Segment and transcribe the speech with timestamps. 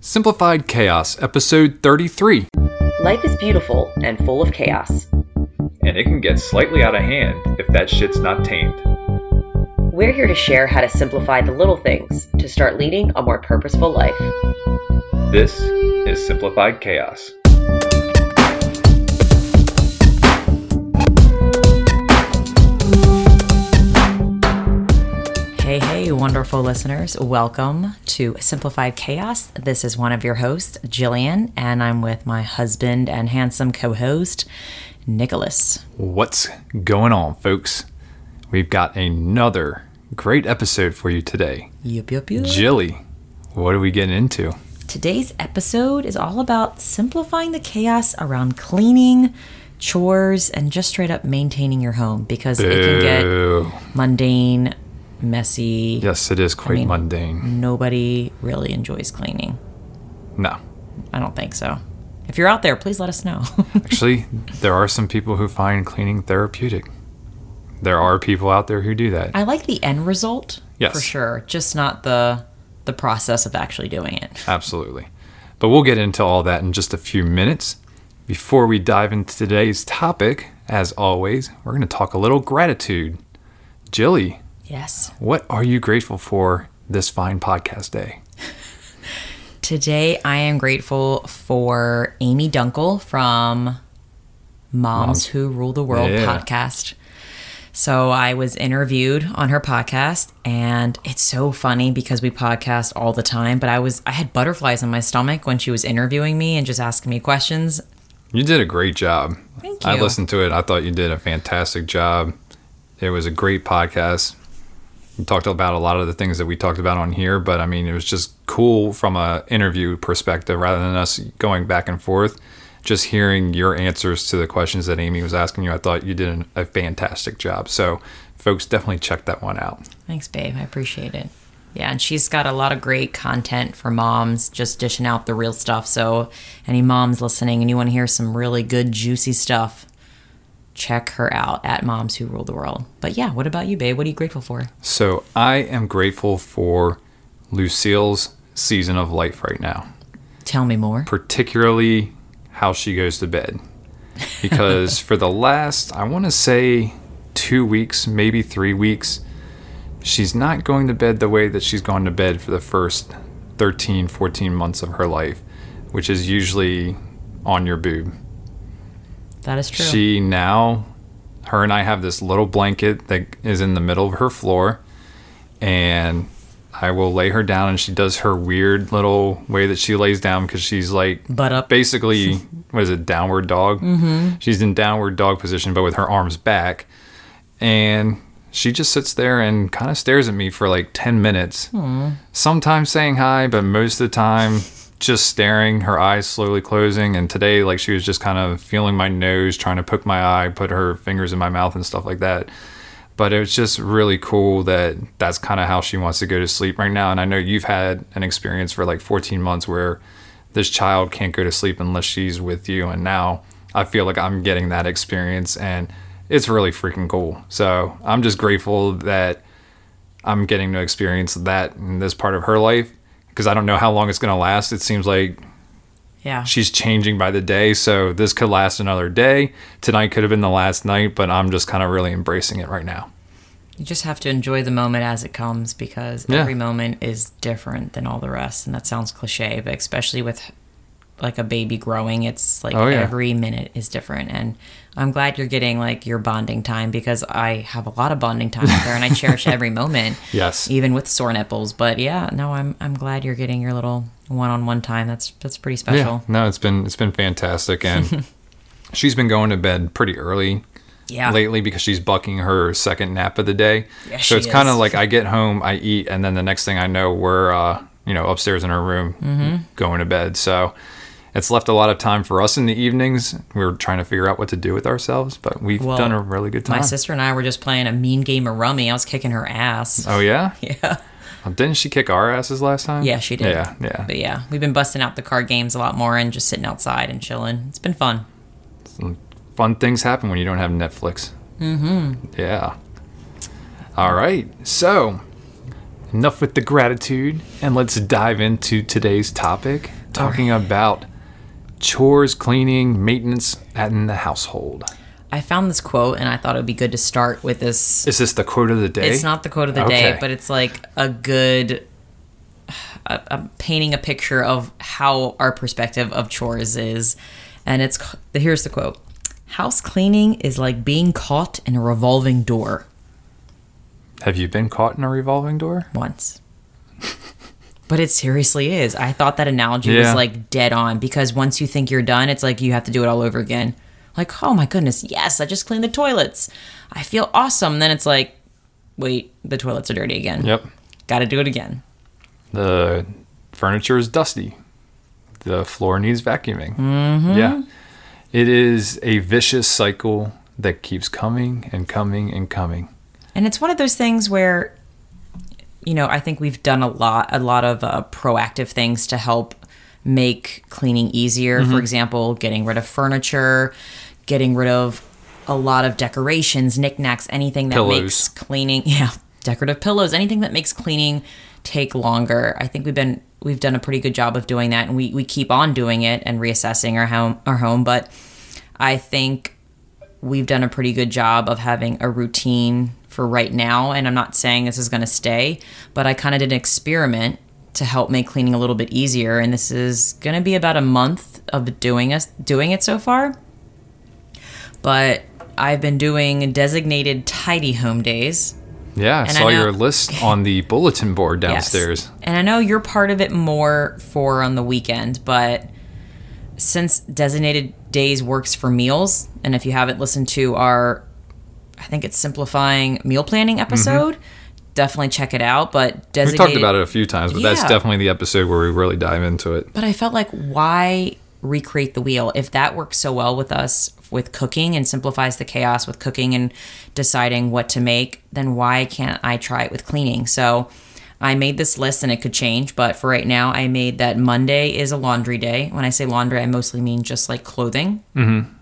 [0.00, 2.46] Simplified Chaos, Episode 33.
[3.02, 5.08] Life is beautiful and full of chaos.
[5.10, 8.80] And it can get slightly out of hand if that shit's not tamed.
[9.92, 13.40] We're here to share how to simplify the little things to start leading a more
[13.40, 14.14] purposeful life.
[15.32, 17.32] This is Simplified Chaos.
[25.68, 27.14] Hey, hey, wonderful listeners.
[27.18, 29.48] Welcome to Simplified Chaos.
[29.48, 33.92] This is one of your hosts, Jillian, and I'm with my husband and handsome co
[33.92, 34.46] host,
[35.06, 35.84] Nicholas.
[35.98, 36.48] What's
[36.84, 37.84] going on, folks?
[38.50, 39.84] We've got another
[40.16, 41.70] great episode for you today.
[41.82, 42.46] Yup, yup, yup.
[42.46, 43.04] Jilly,
[43.52, 44.54] what are we getting into?
[44.86, 49.34] Today's episode is all about simplifying the chaos around cleaning,
[49.78, 54.74] chores, and just straight up maintaining your home because it can get mundane,
[55.20, 56.00] messy.
[56.02, 57.60] Yes, it is quite mean- mundane.
[57.60, 59.58] Nobody really enjoys cleaning.
[60.36, 60.56] No.
[61.12, 61.78] I don't think so.
[62.28, 63.42] If you're out there, please let us know.
[63.74, 64.26] Actually,
[64.60, 66.84] there are some people who find cleaning therapeutic.
[67.80, 69.30] There are people out there who do that.
[69.34, 70.92] I like the end result Yes.
[70.92, 72.44] for sure, just not the
[72.84, 74.44] the process of actually doing it.
[74.48, 75.08] Absolutely.
[75.58, 77.76] But we'll get into all that in just a few minutes.
[78.26, 83.18] Before we dive into today's topic, as always, we're going to talk a little gratitude.
[83.90, 85.10] Jilly, Yes.
[85.18, 88.20] what are you grateful for this fine podcast day?
[89.62, 93.82] Today I am grateful for Amy Dunkel from Moms,
[94.72, 95.26] Moms.
[95.26, 96.24] Who Rule the World Yeah.
[96.26, 96.94] podcast.
[97.72, 103.12] So I was interviewed on her podcast and it's so funny because we podcast all
[103.12, 106.36] the time, but I was I had butterflies in my stomach when she was interviewing
[106.38, 107.80] me and just asking me questions.
[108.32, 109.36] You did a great job.
[109.60, 109.90] Thank you.
[109.90, 110.52] I listened to it.
[110.52, 112.34] I thought you did a fantastic job.
[113.00, 114.34] It was a great podcast.
[115.26, 117.66] Talked about a lot of the things that we talked about on here, but I
[117.66, 122.00] mean, it was just cool from a interview perspective rather than us going back and
[122.00, 122.40] forth.
[122.84, 126.14] Just hearing your answers to the questions that Amy was asking you, I thought you
[126.14, 127.68] did an, a fantastic job.
[127.68, 128.00] So,
[128.36, 129.86] folks, definitely check that one out.
[130.06, 130.54] Thanks, babe.
[130.56, 131.28] I appreciate it.
[131.74, 135.34] Yeah, and she's got a lot of great content for moms, just dishing out the
[135.34, 135.86] real stuff.
[135.86, 136.30] So,
[136.66, 139.86] any moms listening and you want to hear some really good, juicy stuff,
[140.78, 142.84] check her out at Moms Who Rule the World.
[143.00, 143.98] But yeah, what about you, babe?
[143.98, 144.70] What are you grateful for?
[144.80, 146.98] So, I am grateful for
[147.50, 149.92] Lucille's season of life right now.
[150.44, 151.04] Tell me more.
[151.04, 152.12] particularly
[152.52, 153.60] how she goes to bed.
[154.40, 156.94] Because for the last, I want to say,
[157.34, 159.20] two weeks, maybe three weeks,
[160.02, 163.12] she's not going to bed the way that she's gone to bed for the first
[163.58, 165.40] 13, 14 months of her life,
[165.90, 166.96] which is usually
[167.44, 168.14] on your boob.
[169.48, 169.82] That is true.
[169.82, 170.84] She now,
[171.46, 174.80] her and I have this little blanket that is in the middle of her floor,
[175.62, 176.28] and
[176.74, 180.20] I will lay her down, and she does her weird little way that she lays
[180.20, 181.70] down because she's like Butt up.
[181.70, 182.34] basically
[182.72, 184.36] what is it downward dog mm-hmm.
[184.38, 186.84] she's in downward dog position but with her arms back
[187.58, 188.20] and
[188.50, 191.70] she just sits there and kind of stares at me for like 10 minutes
[192.32, 194.60] sometimes saying hi but most of the time
[194.98, 198.96] just staring her eyes slowly closing and today like she was just kind of feeling
[198.96, 202.04] my nose trying to poke my eye put her fingers in my mouth and stuff
[202.04, 202.48] like that.
[203.16, 206.38] But it was just really cool that that's kind of how she wants to go
[206.38, 209.66] to sleep right now and i know you've had an experience for like 14 months
[209.66, 210.00] where
[210.52, 213.42] this child can't go to sleep unless she's with you and now
[213.74, 215.92] i feel like i'm getting that experience and
[216.28, 217.42] it's really freaking cool.
[217.48, 219.42] So i'm just grateful that
[220.24, 222.92] i'm getting to experience that in this part of her life
[223.38, 225.38] because i don't know how long it's going to last it seems like
[226.24, 226.42] yeah.
[226.42, 230.40] she's changing by the day so this could last another day tonight could have been
[230.40, 233.08] the last night but i'm just kind of really embracing it right now
[233.78, 236.40] You just have to enjoy the moment as it comes because Yeah.
[236.40, 238.66] every moment is different than all the rest.
[238.66, 240.50] And that sounds cliche, but especially with
[241.22, 243.00] like a baby growing, it's like Oh, yeah.
[243.00, 244.30] every minute is different.
[244.30, 244.56] And
[244.96, 248.50] I'm glad you're getting like your bonding time because I have a lot of bonding
[248.50, 250.16] time with her and I cherish every moment.
[250.32, 250.70] Yes.
[250.70, 251.72] Even with sore nipples.
[251.72, 255.06] But yeah, no, I'm I'm glad you're getting your little one on one time.
[255.06, 256.22] That's that's pretty special.
[256.26, 258.24] Yeah, no, it's been it's been fantastic, and
[258.92, 260.64] she's been going to bed pretty early
[261.08, 261.30] Yeah.
[261.30, 263.86] lately because she's bucking her second nap of the day.
[264.10, 266.64] Yeah, so it's kind of like I get home, I eat, and then the next
[266.64, 269.56] thing I know, we're uh, you know upstairs in her room Mm-hmm.
[269.76, 270.36] going to bed.
[270.36, 270.74] So
[271.38, 273.34] it's left a lot of time for us in the evenings.
[273.54, 276.20] We're trying to figure out what to do with ourselves, but we've Well, done a
[276.20, 276.76] really good time.
[276.78, 278.90] My sister and I were just playing a mean game of rummy.
[278.90, 280.06] I was kicking her ass.
[280.06, 280.98] oh yeah, Yeah.
[281.44, 283.04] Well, didn't she kick our asses last time?
[283.04, 283.46] Yeah, she did.
[283.46, 284.04] Yeah, yeah.
[284.06, 286.64] But yeah, we've been busting out the card games a lot more and just sitting
[286.66, 287.64] outside and chilling.
[287.68, 288.26] It's been fun.
[289.56, 291.30] fun things happen when you don't have Netflix.
[291.60, 292.14] Mm-hmm.
[292.36, 292.76] Yeah.
[293.96, 294.48] All right.
[294.66, 295.20] So
[296.12, 301.04] enough with the gratitude, and let's dive into today's topic talking about
[301.80, 304.84] chores, cleaning, maintenance in the household.
[305.30, 308.06] I found this quote and I thought it would be good to start with this.
[308.06, 309.08] Is this the quote of the day?
[309.08, 311.86] It's not the quote of the day, but it's like a good.
[313.06, 317.16] A, a painting a picture of how our perspective of chores is,
[317.64, 317.98] and it's
[318.34, 318.98] here's the quote:
[319.46, 322.84] "House cleaning is like being caught in a revolving door
[324.22, 325.86] Have you been caught in a revolving door?
[325.94, 326.42] once."
[327.88, 328.94] But it seriously is.
[328.94, 330.00] I thought that analogy Yeah.
[330.00, 332.90] was like dead on because once you think you're done, it's like you have to
[332.90, 333.74] do it all over again.
[334.16, 336.50] Like, oh my goodness, yes, I just cleaned the toilets.
[336.92, 337.78] I feel awesome.
[337.78, 338.36] Then it's like,
[338.96, 340.44] wait, the toilets are dirty again.
[340.44, 340.64] Yep.
[341.06, 341.82] Got to do it again.
[342.52, 343.06] The
[343.52, 344.56] furniture is dusty.
[345.40, 346.76] The floor needs vacuuming.
[346.76, 347.38] Mm-hmm.
[347.38, 347.62] Yeah.
[348.32, 352.88] It is a vicious cycle that keeps coming and coming and coming.
[353.34, 354.74] And it's one of those things where,
[355.84, 359.16] you know, I think we've done a lot, a lot of uh, proactive things to
[359.16, 359.54] help
[360.04, 361.60] make cleaning easier.
[361.60, 361.70] Mm-hmm.
[361.72, 363.72] For example, getting rid of furniture,
[364.26, 365.04] getting rid of
[365.46, 368.02] a lot of decorations, knickknacks, anything that Pillows.
[368.02, 369.10] makes cleaning, yeah,
[369.44, 371.22] decorative pillows, anything that makes cleaning
[371.64, 372.56] take longer.
[372.60, 375.12] I think we've been we've done a pretty good job of doing that, and we
[375.12, 377.84] we keep on doing it and reassessing our home our home.
[377.84, 378.10] But
[378.78, 379.56] I think
[380.20, 383.90] we've done a pretty good job of having a routine for right now.
[383.90, 385.58] And I'm not saying this is going to stay,
[385.92, 387.40] but I kind of did an experiment
[387.74, 389.40] to help make cleaning a little bit easier.
[389.40, 392.96] And this is going to be about a month of doing us doing it so
[392.96, 393.34] far.
[394.82, 395.22] But
[395.56, 398.54] I've been doing designated tidy home days.
[398.94, 401.88] Yeah, I And I saw know- your list on the bulletin board downstairs.
[401.88, 402.04] Yes.
[402.04, 402.22] downstairs.
[402.22, 405.68] And I know you're part of it more for on the weekend, but
[406.56, 411.02] since designated days works for meals, and if you haven't listened to our,
[411.78, 414.16] I think it's simplifying meal planning episode,
[414.74, 415.72] definitely check it out.
[415.72, 415.98] But Mm-hmm.
[416.00, 418.70] We designated, talked about it a few times, but that's definitely the episode where we
[418.70, 419.72] really dive into it.
[419.72, 423.92] But I felt like why recreate the wheel if that works so well with us
[424.10, 426.52] with cooking and simplifies the chaos with cooking and
[426.94, 430.26] deciding what to make, then why can't I try it with cleaning?
[430.26, 430.68] So
[431.20, 434.18] I made this list and it could change, but for right now, I made that
[434.18, 435.68] Monday is a laundry day.
[435.72, 438.02] When I say laundry, I mostly mean just like clothing.
[438.14, 438.52] Mm-hmm.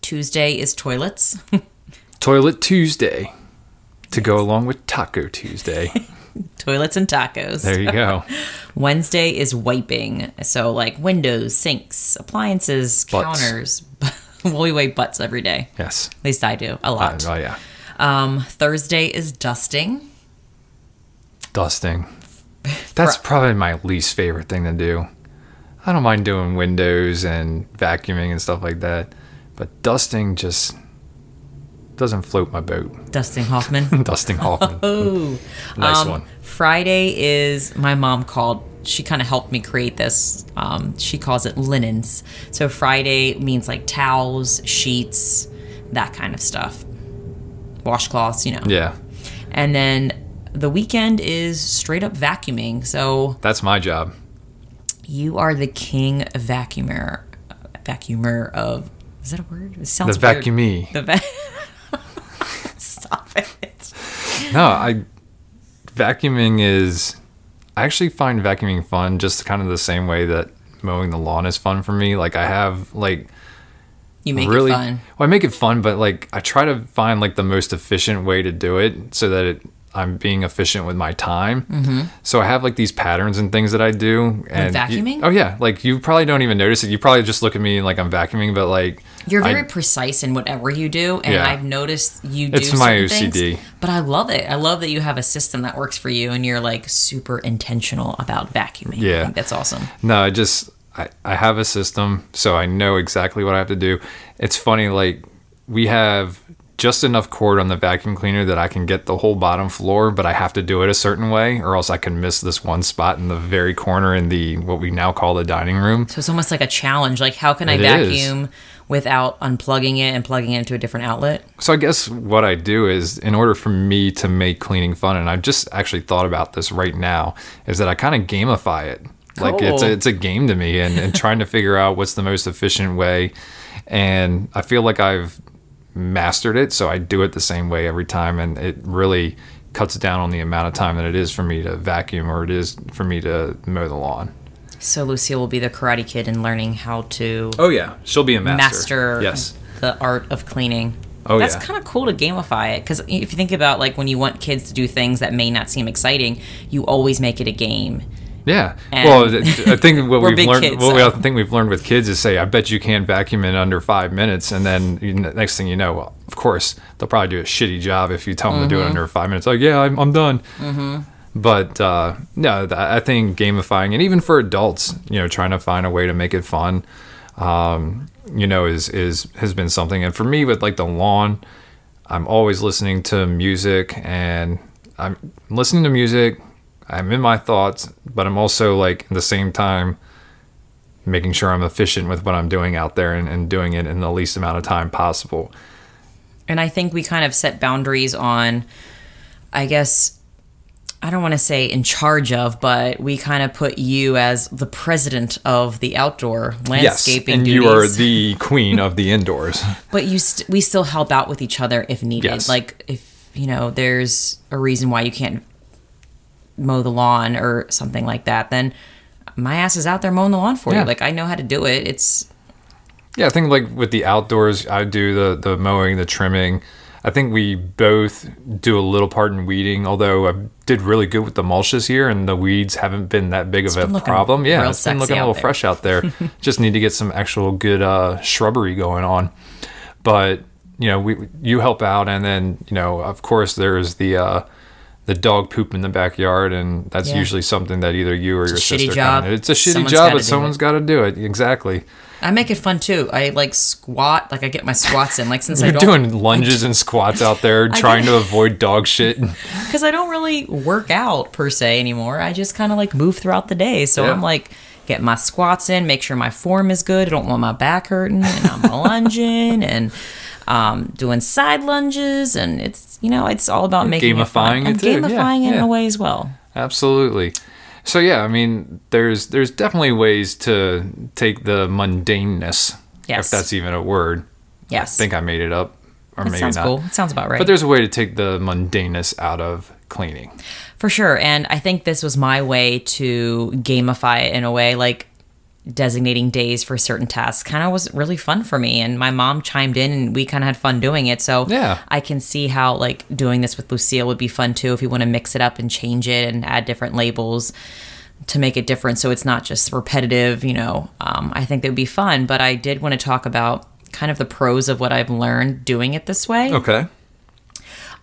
[0.00, 1.38] Tuesday is toilets.
[2.20, 3.32] Toilet Tuesday
[4.10, 5.90] to go along with Taco Tuesday.
[6.58, 7.62] toilets and tacos.
[7.62, 8.24] There you go.
[8.74, 10.32] Wednesday is wiping.
[10.42, 13.40] So, like windows, sinks, appliances, Butts.
[13.40, 13.82] counters.
[14.44, 15.68] well, we wipe butts every day.
[15.78, 16.08] Yes.
[16.18, 17.26] At least I do a Uh, lot.
[17.28, 17.58] oh, yeah.
[17.98, 20.10] Um, Thursday is dusting.
[21.52, 22.06] Dusting.
[22.94, 25.06] That's probably my least favorite thing to do.
[25.86, 29.14] I don't mind doing windows and vacuuming and stuff like that,
[29.54, 30.74] but dusting just
[31.96, 33.10] doesn't float my boat.
[33.12, 34.02] Dusting Hoffman.
[34.02, 34.78] Dusting Hoffman.
[34.84, 35.38] Ooh.
[35.76, 36.22] nice Um, one.
[36.42, 38.62] Friday is my mom called.
[38.84, 40.44] She kind of helped me create this.
[40.56, 42.22] Um, she calls it linens.
[42.50, 45.48] So Friday means like towels, sheets,
[45.92, 46.84] that kind of stuff.
[47.84, 48.62] Washcloths, you know.
[48.66, 48.94] Yeah,
[49.52, 50.12] And then
[50.52, 52.84] the weekend is straight up vacuuming.
[52.86, 54.12] So that's my job.
[55.06, 57.22] you are the king vacuumer.
[57.84, 58.90] Vacuumer of.
[59.22, 59.72] Is that a word?
[59.74, 60.44] It The sounds weird.
[60.44, 60.92] vacuumee.
[60.92, 61.20] The va-
[63.36, 63.92] it.
[64.52, 65.04] No, I
[65.86, 67.16] vacuuming is.
[67.76, 70.50] I actually find vacuuming fun, just kind of the same way that
[70.82, 72.16] mowing the lawn is fun for me.
[72.16, 73.28] Like I have like
[74.22, 75.00] You make really it fun.
[75.18, 78.24] well, I make it fun, but like I try to find like the most efficient
[78.24, 79.62] way to do it so that it,
[79.94, 81.62] I'm being efficient with my time.
[81.62, 82.00] Mm-hmm.
[82.22, 84.44] So I have like these patterns and things that I do.
[84.50, 85.20] And you- vacuuming?
[85.22, 86.90] oh yeah, like you probably don't even notice it.
[86.90, 89.64] You probably just look at me and like I'm vacuuming, but like You're I- very
[89.64, 91.48] precise in whatever you do, and Yeah.
[91.48, 92.56] I've noticed you do.
[92.58, 93.32] It's my OCD.
[93.54, 94.50] things, but I love it.
[94.50, 97.38] I love that you have a system that works for you, and you're like super
[97.38, 98.98] intentional about vacuuming.
[98.98, 99.22] I Yeah.
[99.24, 99.82] think that's awesome.
[100.02, 103.66] No, I just I, I have a system, so I know exactly what I have
[103.68, 103.98] to do.
[104.38, 105.24] It's funny, like
[105.66, 106.40] we have
[106.76, 110.10] just enough cord on the vacuum cleaner that I can get the whole bottom floor,
[110.10, 112.64] but I have to do it a certain way, or else I can miss this
[112.64, 116.08] one spot in the very corner in the what we now call the dining room.
[116.08, 117.20] So it's almost like a challenge.
[117.20, 117.86] Like, how can I It is.
[117.86, 118.48] vacuum
[118.88, 121.44] without unplugging it and plugging it into a different outlet?
[121.60, 125.16] So I guess what I do is, in order for me to make cleaning fun,
[125.16, 127.34] and I've just actually thought about this right now,
[127.66, 129.00] is that I kind of gamify it.
[129.40, 132.14] Like it's a, it's a game to me, and, and trying to figure out what's
[132.14, 133.32] the most efficient way.
[133.86, 135.40] And I feel like I've
[135.94, 139.36] mastered it, so I do it the same way every time, and it really
[139.72, 142.44] cuts down on the amount of time that it is for me to vacuum or
[142.44, 144.32] it is for me to mow the lawn.
[144.78, 148.34] So Lucille will be the karate kid in learning how to Oh yeah, she'll be
[148.36, 149.16] a master.
[149.18, 149.56] master Yes.
[149.80, 150.94] the art of cleaning.
[151.26, 151.60] Oh, that's yeah.
[151.62, 154.40] kind of cool to gamify it because if you think about like when you want
[154.40, 158.02] kids to do things that may not seem exciting, you always make it a game.
[158.46, 158.76] Yeah.
[158.92, 159.24] And- well,
[159.72, 161.10] I think what we've learned, kids, what we so.
[161.10, 164.12] Think we've learned with kids is say, "I bet you can't vacuum in under five
[164.12, 167.44] minutes," and then you, next thing you know, well, of course, they'll probably do a
[167.44, 168.88] shitty job if you tell them to do it Mm-hmm.
[168.90, 169.46] under five minutes.
[169.46, 170.42] Like, yeah, I'm, I'm done.
[171.36, 175.84] But uh, no, I think gamifying, and even for adults, you know, trying to find
[175.84, 176.84] a way to make it fun,
[177.38, 180.04] um, you know, is is has been something.
[180.04, 181.40] And for me, with like the lawn,
[182.06, 184.58] I'm always listening to music, and
[184.96, 185.16] I'm
[185.50, 186.40] listening to music.
[186.88, 189.96] I'm in my thoughts, but I'm also like at the same time
[191.06, 194.00] making sure I'm efficient with what I'm doing out there and, and doing it in
[194.00, 195.52] the least amount of time possible.
[196.48, 198.64] And I think we kind of set boundaries on,
[199.52, 200.18] I guess,
[201.02, 204.48] I don't want to say in charge of, but we kind of put you as
[204.48, 207.54] the president of the outdoor landscaping Yes, and duties.
[207.62, 209.62] you are the queen of the indoors.
[209.90, 212.30] but you st- we still help out with each other if needed.
[212.30, 212.48] Yes.
[212.48, 215.42] Like if you know there's a reason why you can't
[216.56, 218.72] mow the lawn or something like that, then
[219.36, 220.80] my ass is out there mowing the lawn for Yeah.
[220.80, 220.86] you.
[220.86, 221.86] Like I know how to do it.
[221.88, 222.28] It's
[223.16, 226.62] Yeah, I think like with the outdoors, I do the the mowing, the trimming.
[227.06, 228.26] I think we both
[228.62, 230.32] do a little part in weeding, although I
[230.64, 233.66] did really good with the mulch this year, and the weeds haven't been that big
[233.66, 234.46] of a problem.
[234.46, 235.40] Yeah, it's been looking a little there.
[235.42, 236.02] fresh out there.
[236.40, 239.30] Just need to get some actual good uh, shrubbery going on.
[240.02, 240.44] But
[240.78, 244.40] you know, we you help out, and then you know, of course, there's the uh,
[245.06, 247.16] the dog poop in the backyard, and that's Yeah.
[247.18, 248.92] usually something that either you or a your sister.
[248.92, 249.24] job.
[249.26, 251.18] It's a shitty Someone's job, but someone's got to do it.
[251.18, 251.84] Exactly.
[252.22, 253.10] I make it fun too.
[253.12, 255.28] I like squat, like I get my squats in.
[255.28, 258.86] Like since I You're don't doing lunges and squats out there, trying to avoid dog
[258.86, 259.20] shit.
[259.66, 262.18] because I don't really work out per se anymore.
[262.20, 263.84] I just kind of like move throughout the day.
[263.84, 264.12] So Yeah.
[264.12, 264.50] I'm like
[264.86, 267.08] get my squats in, make sure my form is good.
[267.08, 269.92] I don't want my back hurting, and I'm lunging and
[270.46, 274.64] um, doing side lunges, and it's you know it's all about making it fun.
[274.64, 274.90] gamifying it too.
[274.90, 275.64] Yeah, gamifying it in yeah.
[275.64, 276.30] a way as well.
[276.56, 277.32] Absolutely.
[277.84, 280.84] So yeah, I mean, there's there's definitely ways to
[281.14, 283.26] take the mundaneness, Yes.
[283.26, 284.24] if that's even a word.
[284.70, 285.76] Yes, I think I made it up,
[286.16, 286.64] or that maybe sounds not.
[286.64, 286.82] cool.
[286.86, 287.38] It sounds about right.
[287.38, 290.30] But there's a way to take the mundaneness out of cleaning.
[290.78, 291.18] For sure.
[291.18, 295.06] And I think this was my way to gamify it in a way like
[295.72, 299.40] designating days for certain tasks kind of was really fun for me and my mom
[299.40, 301.78] chimed in and we kind of had fun doing it so Yeah.
[301.88, 304.90] i can see how like doing this with lucille would be fun too if you
[304.90, 307.54] want to mix it up and change it and add different labels
[308.26, 311.68] to make it different so it's not just repetitive you know um, i think that
[311.68, 314.80] would be fun but i did want to talk about kind of the pros of
[314.80, 316.86] what i've learned doing it this way Okay.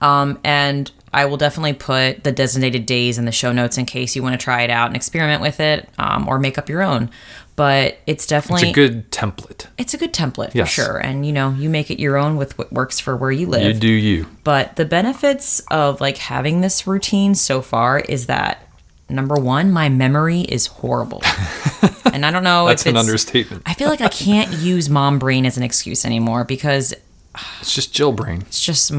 [0.02, 4.16] um, and I will definitely put the designated days in the show notes in case
[4.16, 6.82] you want to try it out and experiment with it um, or make up your
[6.82, 7.10] own.
[7.58, 9.68] But it's It's definitely a good template.
[9.78, 10.70] it's a good template Yes.
[10.70, 10.98] for sure.
[10.98, 13.76] And you know, you make it your own with what works for where you live.
[13.76, 14.26] You do you.
[14.46, 18.66] But the benefits of like having this routine so far is that
[19.10, 21.22] number one, my memory is horrible.
[22.14, 23.64] and I don't know That's an understatement.
[23.66, 26.94] I feel like I can't use mom brain as an excuse anymore because
[27.60, 28.44] It's just Jill brain.
[28.48, 28.92] it's just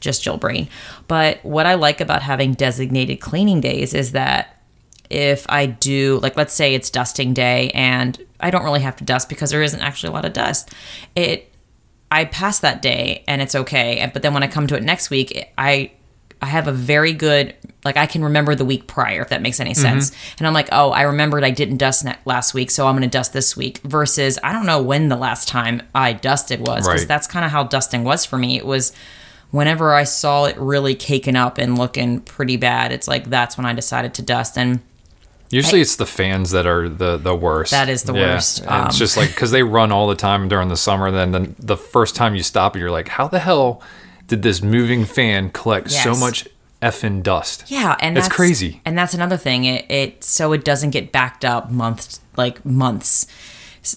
[0.00, 0.68] just Jill brain.
[1.06, 4.54] But what I like about having designated cleaning days is that
[5.10, 9.04] if I do like let's say it's dusting day and I don't really have to
[9.04, 10.72] dust because there isn't actually a lot of dust.
[11.16, 11.52] It
[12.10, 14.10] I pass that day and it's okay.
[14.12, 15.92] But then when I come to it next week, I
[16.40, 17.54] I have a very good
[17.84, 20.10] like I can remember the week prior if that makes any sense.
[20.10, 20.34] Mm-hmm.
[20.38, 23.08] And I'm like, "Oh, I remembered I didn't dust ne- last week, so I'm going
[23.08, 26.86] to dust this week." Versus I don't know when the last time I dusted was
[26.86, 28.56] because that's kind of how dusting was for me.
[28.56, 28.92] It was
[29.50, 33.66] whenever I saw it really caking up and looking pretty bad, it's like that's when
[33.66, 34.80] I decided to dust and
[35.50, 37.70] Usually it's the fans that are the the worst.
[37.70, 38.66] That is the worst.
[38.66, 41.10] Um, it's just like because they run all the time during the summer.
[41.10, 43.82] Then the, the first time you stop, it, you're like, how the hell
[44.26, 46.46] did this moving fan collect so much
[46.82, 47.64] effing dust?
[47.68, 48.82] Yeah, and It's that's crazy.
[48.84, 49.64] And that's another thing.
[49.64, 53.26] It, it so it doesn't get backed up months like months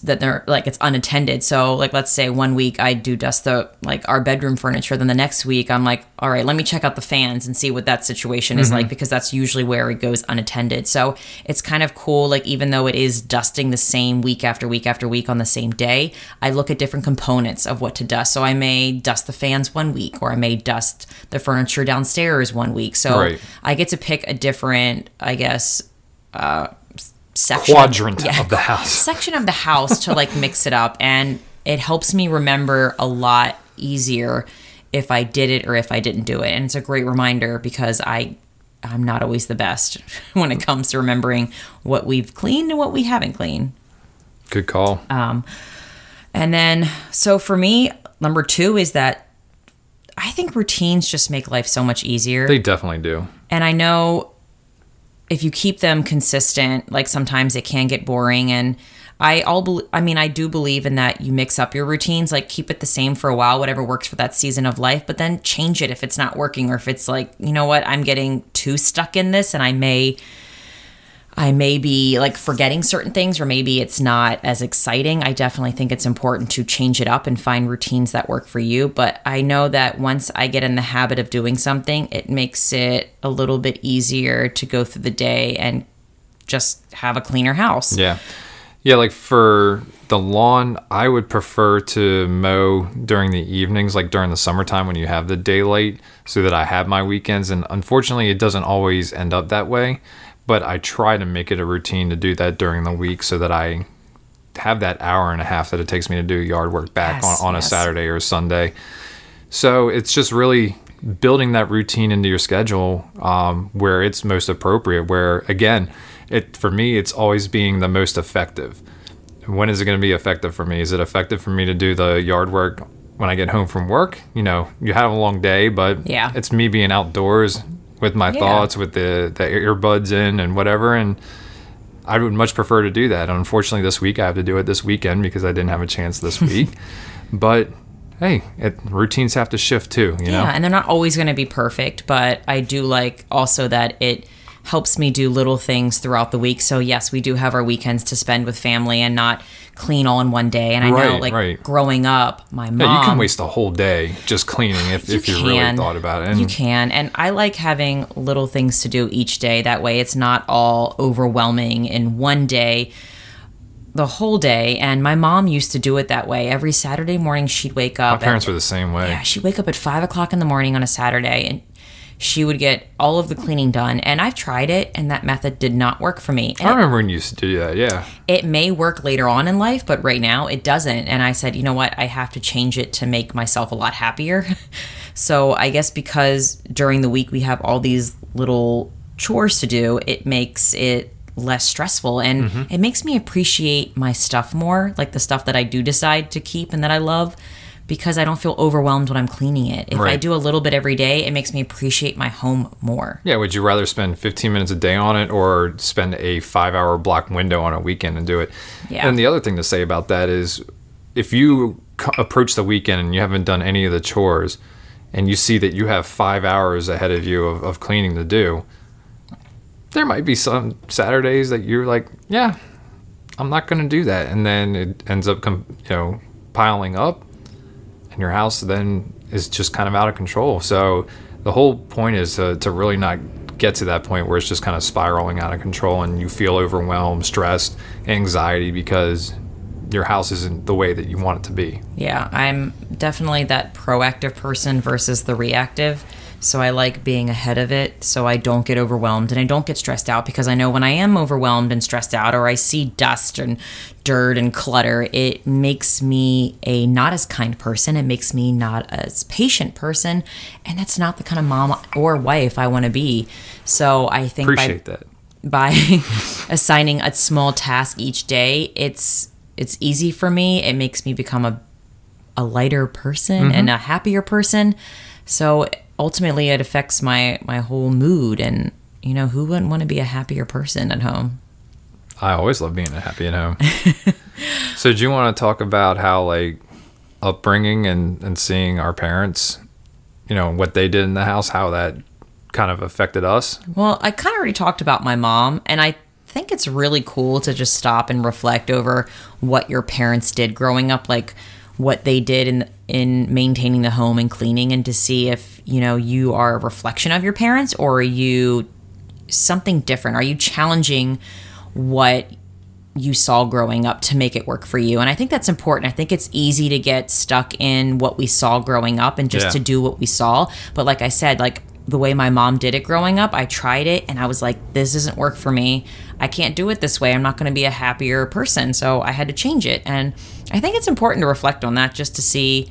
[0.00, 1.42] that they're like it's unattended.
[1.42, 5.06] So like let's say one week I do dust the like our bedroom furniture, then
[5.06, 7.70] the next week I'm like, all right, let me check out the fans and see
[7.70, 8.76] what that situation is Mm-hmm.
[8.76, 10.86] like because that's usually where it goes unattended.
[10.88, 12.28] So it's kind of cool.
[12.28, 15.44] Like even though it is dusting the same week after week after week on the
[15.44, 18.32] same day, I look at different components of what to dust.
[18.32, 22.52] So I may dust the fans one week, or I may dust the furniture downstairs
[22.52, 22.96] one week.
[22.96, 23.40] So Right.
[23.62, 25.82] I get to pick a different, I guess,
[26.34, 26.68] uh,
[27.34, 28.90] section Quadrant of, yeah, of the house.
[29.10, 33.06] section of the house to like mix it up, and it helps me remember a
[33.06, 34.46] lot easier
[34.92, 37.58] if I did it or if I didn't do it, and it's a great reminder
[37.58, 38.36] because I.
[38.84, 39.98] I'm not always the best
[40.32, 41.52] when it comes to remembering
[41.84, 43.74] what we've cleaned and what we haven't cleaned.
[44.50, 45.00] Good call.
[45.08, 45.44] Um,
[46.34, 49.28] And then, so for me, number two is that
[50.18, 52.48] I think routines just make life so much easier.
[52.48, 53.28] They definitely do.
[53.50, 54.31] and I know
[55.32, 58.76] if you keep them consistent, like sometimes it can get boring and
[59.18, 62.32] I all bel I mean I do believe in that you mix up your routines,
[62.32, 65.06] like keep it the same for a while, whatever works for that season of life,
[65.06, 67.86] but then change it if it's not working or if it's like, you know what,
[67.86, 70.16] I'm getting too stuck in this and I may
[71.34, 75.22] I may be like forgetting certain things or maybe it's not as exciting.
[75.22, 78.58] I definitely think it's important to change it up and find routines that work for
[78.58, 78.88] you.
[78.88, 82.72] But I know that once I get in the habit of doing something, it makes
[82.72, 85.86] it a little bit easier to go through the day and
[86.46, 87.96] just have a cleaner house.
[87.96, 88.18] Yeah.
[88.84, 94.30] Yeah, like for the lawn, I would prefer to mow during the evenings, like during
[94.30, 97.50] the summertime when you have the daylight, so that I have my weekends.
[97.50, 100.00] And unfortunately, it doesn't always end up that way.
[100.46, 103.38] But I try to make it a routine to do that during the week so
[103.38, 103.86] that I
[104.56, 107.22] have that hour and a half that it takes me to do yard work back
[107.22, 107.62] Yes, on, on a.
[107.62, 108.72] Saturday or Sunday.
[109.50, 110.76] So it's just really
[111.20, 115.04] building that routine into your schedule um, where it's most appropriate.
[115.08, 115.90] Where again,
[116.28, 118.82] it for me, it's always being the most effective.
[119.46, 120.80] When is it going to be effective for me?
[120.80, 123.88] Is it effective for me to do the yard work when I get home from
[123.88, 124.18] work?
[124.34, 126.30] You know, you have a long day, but Yeah.
[126.34, 127.62] it's me being outdoors
[128.02, 128.38] with my Yeah.
[128.40, 131.16] thoughts, with the the earbuds in and whatever, and.
[132.04, 133.30] I would much prefer to do that.
[133.30, 135.86] Unfortunately, this week I have to do it this weekend because I didn't have a
[135.86, 136.70] chance this week.
[137.32, 137.68] but
[138.18, 140.16] hey, it, routines have to shift too.
[140.18, 143.24] You know, Yeah, and they're not always going to be perfect, but I do like
[143.30, 144.26] also that it
[144.64, 146.60] helps me do little things throughout the week.
[146.60, 149.42] So yes, we do have our weekends to spend with family and not
[149.74, 150.74] clean all in one day.
[150.74, 151.62] And I know like right.
[151.62, 155.16] growing up, my mom yeah, you can waste a whole day just cleaning if you,
[155.16, 156.28] if you really thought about it.
[156.28, 156.92] And you can.
[156.92, 159.62] And I like having little things to do each day.
[159.62, 162.92] That way it's not all overwhelming in one day,
[163.94, 164.78] the whole day.
[164.78, 166.48] And my mom used to do it that way.
[166.48, 168.20] Every Saturday morning, she'd wake up.
[168.20, 169.08] my parents were the same way.
[169.08, 171.62] yeah, she'd wake up at five o'clock in the morning on a Saturday and
[172.22, 173.98] she would get all of the cleaning done.
[174.00, 176.54] And I've tried it, and that method did not work for me.
[176.60, 177.76] And I remember when you used to do that.
[177.76, 181.08] Yeah, it may work later on in life, but right now it doesn't.
[181.08, 181.94] And I said, you know what?
[181.98, 184.46] I have to change it to make myself a lot happier.
[185.14, 189.98] so I guess because during the week we have all these little chores to do,
[190.06, 192.62] it makes it less stressful and Mm-hmm.
[192.74, 196.40] it makes me appreciate my stuff more, like the stuff that I do decide to
[196.40, 197.34] keep and that I love.
[197.92, 199.90] Because I don't feel overwhelmed when I'm cleaning it.
[199.92, 203.20] If I do a little bit every day, it makes me appreciate my home more.
[203.22, 203.36] yeah.
[203.36, 207.28] Would you rather spend 15 minutes a day on it or spend a five-hour block
[207.28, 208.50] window on a weekend and do it?
[208.88, 209.06] Yeah.
[209.06, 210.64] And the other thing to say about that is,
[211.14, 214.56] if you c- approach the weekend and you haven't done any of the chores,
[215.12, 218.24] and you see that you have five hours ahead of you of, of cleaning to
[218.24, 218.64] do,
[219.90, 222.56] there might be some Saturdays that you're like, yeah,
[223.36, 226.20] I'm not going to do that, and then it ends up, com- you know,
[226.54, 227.22] piling up,
[228.12, 230.60] and your house then is just kind of out of control.
[230.60, 231.06] So
[231.42, 233.18] the whole point is to, to really not
[233.58, 236.28] get to that point where it's just kind of spiraling out of control and you
[236.28, 239.34] feel overwhelmed, stressed, anxiety because
[239.90, 241.80] your house isn't the way that you want it to be.
[241.96, 246.04] Yeah, I'm definitely that proactive person versus the reactive.
[246.40, 249.64] So I like being ahead of it so I don't get overwhelmed and I don't
[249.64, 252.54] get stressed out because I know when I am overwhelmed and stressed out or I
[252.54, 253.58] see dust and
[254.04, 257.96] dirt and clutter, it makes me a not as kind person.
[257.96, 260.24] It makes me not as patient person.
[260.64, 263.26] And that's not the kind of mom or wife I want to be.
[263.64, 265.04] So I think by that.
[265.44, 265.70] by
[266.48, 271.44] assigning a small task each day it's it's easy for me it makes me become
[271.44, 271.60] a
[272.36, 273.74] a lighter person and mm-hmm.
[273.74, 274.74] a happier person
[275.26, 275.66] so
[275.98, 279.98] ultimately it affects my my whole mood and you know who wouldn't want to be
[279.98, 281.40] a happier person at home
[282.22, 283.56] I always love being a happy at home.
[284.76, 286.60] so, do you want to talk about how, like,
[287.20, 289.58] upbringing and, and seeing our parents,
[290.28, 291.96] you know, what they did in the house, how that
[292.52, 293.60] kind of affected us?
[293.74, 297.40] Well, I kind of already talked about my mom, and I think it's really cool
[297.40, 299.06] to just stop and reflect over
[299.40, 301.34] what your parents did growing up, like
[301.76, 305.80] what they did in in maintaining the home and cleaning, and to see if you
[305.80, 308.68] know you are a reflection of your parents or are you
[309.28, 310.16] something different.
[310.16, 311.18] Are you challenging
[311.74, 312.30] what
[312.94, 315.00] you saw growing up to make it work for you.
[315.00, 315.90] And I think that's important.
[315.90, 319.46] I think it's easy to get stuck in what we saw growing up and just
[319.46, 319.50] Yeah.
[319.52, 320.46] to do what we saw.
[320.74, 323.86] But like I said, like the way my mom did it growing up, I tried
[323.86, 325.84] it and I was like, this doesn't work for me.
[326.20, 327.14] I can't do it this way.
[327.14, 328.74] I'm not going to be a happier person.
[328.74, 329.80] So I had to change it.
[329.86, 330.12] And
[330.52, 332.70] I think it's important to reflect on that just to see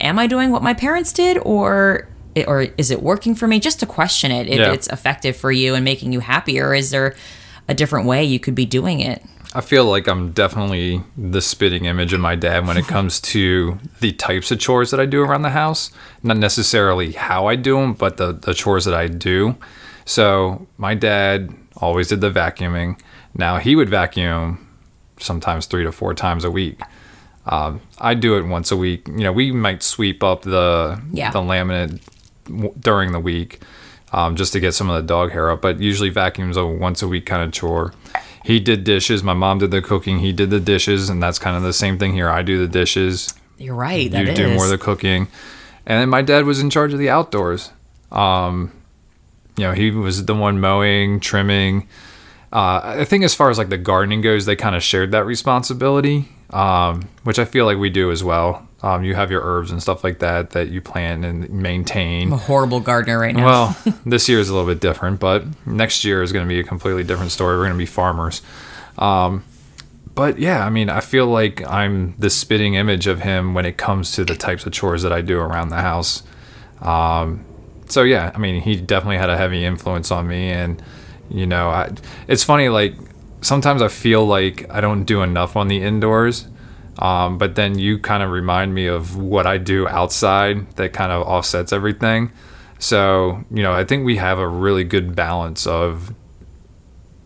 [0.00, 2.08] am I doing what my parents did or
[2.46, 4.72] or is it working for me just to question it if Yeah.
[4.72, 7.14] it's effective for you and making you happier is there
[7.70, 11.84] a different way you could be doing it I feel like I'm definitely the spitting
[11.86, 15.22] image of my dad when it comes to the types of chores that I do
[15.22, 15.90] around the house.
[16.22, 19.56] Not necessarily how I do them, but the, the chores that I do.
[20.04, 23.00] So my dad always did the vacuuming.
[23.34, 24.64] Now he would vacuum
[25.18, 26.78] sometimes three to four times a week.
[27.46, 29.08] Um, I do it once a week.
[29.08, 31.32] You know, we might sweep up the Yeah.
[31.32, 32.00] the laminate
[32.46, 33.58] w- during the week
[34.12, 35.62] um, just to get some of the dog hair up.
[35.62, 37.92] But usually vacuums a once a week kind of chore.
[38.44, 39.22] He did dishes.
[39.22, 40.20] My mom did the cooking.
[40.20, 42.28] He did the dishes, and that's kind of the same thing here.
[42.28, 43.34] I do the dishes.
[43.58, 44.10] You're right.
[44.10, 44.38] That you is.
[44.38, 45.28] do more of the cooking,
[45.86, 47.70] and then my dad was in charge of the outdoors.
[48.10, 48.72] Um,
[49.56, 51.86] you know, he was the one mowing, trimming.
[52.52, 55.24] Uh, I think as far as like the gardening goes, they kind of shared that
[55.24, 58.66] responsibility, um, which I feel like we do as well.
[58.82, 62.28] Um, you have your herbs and stuff like that that you plant and maintain.
[62.28, 63.44] I'm a horrible gardener right now.
[63.44, 66.60] Well, this year is a little bit different, but next year is going to be
[66.60, 67.56] a completely different story.
[67.56, 68.40] We're going to be farmers.
[68.96, 69.44] Um,
[70.14, 73.76] but yeah, I mean, I feel like I'm the spitting image of him when it
[73.76, 76.22] comes to the types of chores that I do around the house.
[76.80, 77.44] Um,
[77.86, 80.82] so yeah, I mean, he definitely had a heavy influence on me, and
[81.28, 81.90] you know, I,
[82.28, 82.68] it's funny.
[82.68, 82.94] Like
[83.42, 86.46] sometimes I feel like I don't do enough on the indoors.
[87.00, 91.10] Um, but then you kind of remind me of what I do outside that kind
[91.10, 92.30] of offsets everything.
[92.78, 96.14] So, you know, I think we have a really good balance of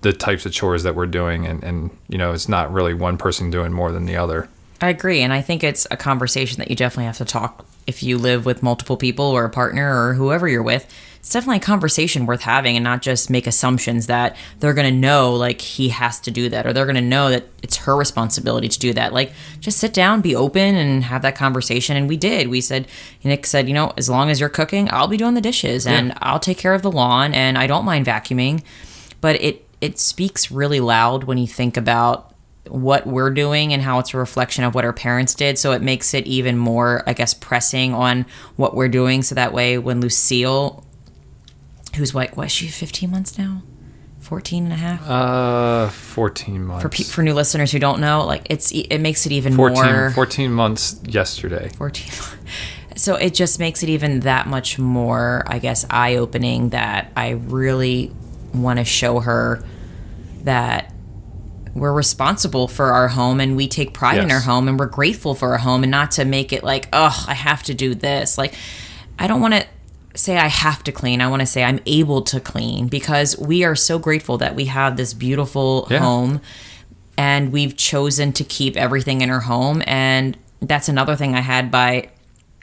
[0.02, 1.46] the types of chores that we're doing.
[1.46, 4.48] And, and, you know, it's not really one person doing more than the other.
[4.80, 5.22] I agree.
[5.22, 8.44] And I think it's a conversation that you definitely have to talk if you live
[8.44, 10.92] with multiple people or a partner or whoever you're with.
[11.24, 15.00] It's definitely a conversation worth having and not just make assumptions that they're going to
[15.00, 17.96] know like he has to do that or they're going to know that it's her
[17.96, 19.14] responsibility to do that.
[19.14, 21.96] Like just sit down, be open and have that conversation.
[21.96, 22.48] And we did.
[22.48, 22.88] We said,
[23.24, 26.12] Nick said, you know, as long as you're cooking, I'll be doing the dishes and
[26.20, 28.62] I'll take care of the lawn and I don't mind vacuuming.
[29.22, 32.34] But it, it speaks really loud when you think about
[32.68, 35.58] what we're doing and how it's a reflection of what our parents did.
[35.58, 39.22] So it makes it even more, I guess, pressing on what we're doing.
[39.22, 40.84] So that way, when Lucille,
[41.94, 43.62] who's like, what, is she 15 months now?
[44.20, 45.08] 14 and a half?
[45.08, 46.82] Uh, 14 months.
[46.82, 49.82] for, pe- for new listeners who don't know, like it's it makes it even 14,
[49.84, 51.68] more 14 months yesterday.
[51.76, 52.12] 14.
[52.96, 57.30] So it just makes it even that much more, I guess, eye opening that I
[57.30, 58.12] really
[58.52, 59.64] want to show her
[60.44, 60.94] that
[61.74, 65.34] we're responsible for our home and we take pride in our home and we're grateful
[65.34, 68.38] for our home and not to make it like, oh, I have to do this.
[68.38, 68.54] Like,
[69.18, 69.66] I don't want to
[70.14, 71.20] say I have to clean.
[71.20, 74.66] I want to say I'm able to clean because we are so grateful that we
[74.66, 75.98] have this beautiful Yeah.
[75.98, 76.40] home
[77.16, 81.70] and we've chosen to keep everything in our home and that's another thing I had
[81.70, 82.08] by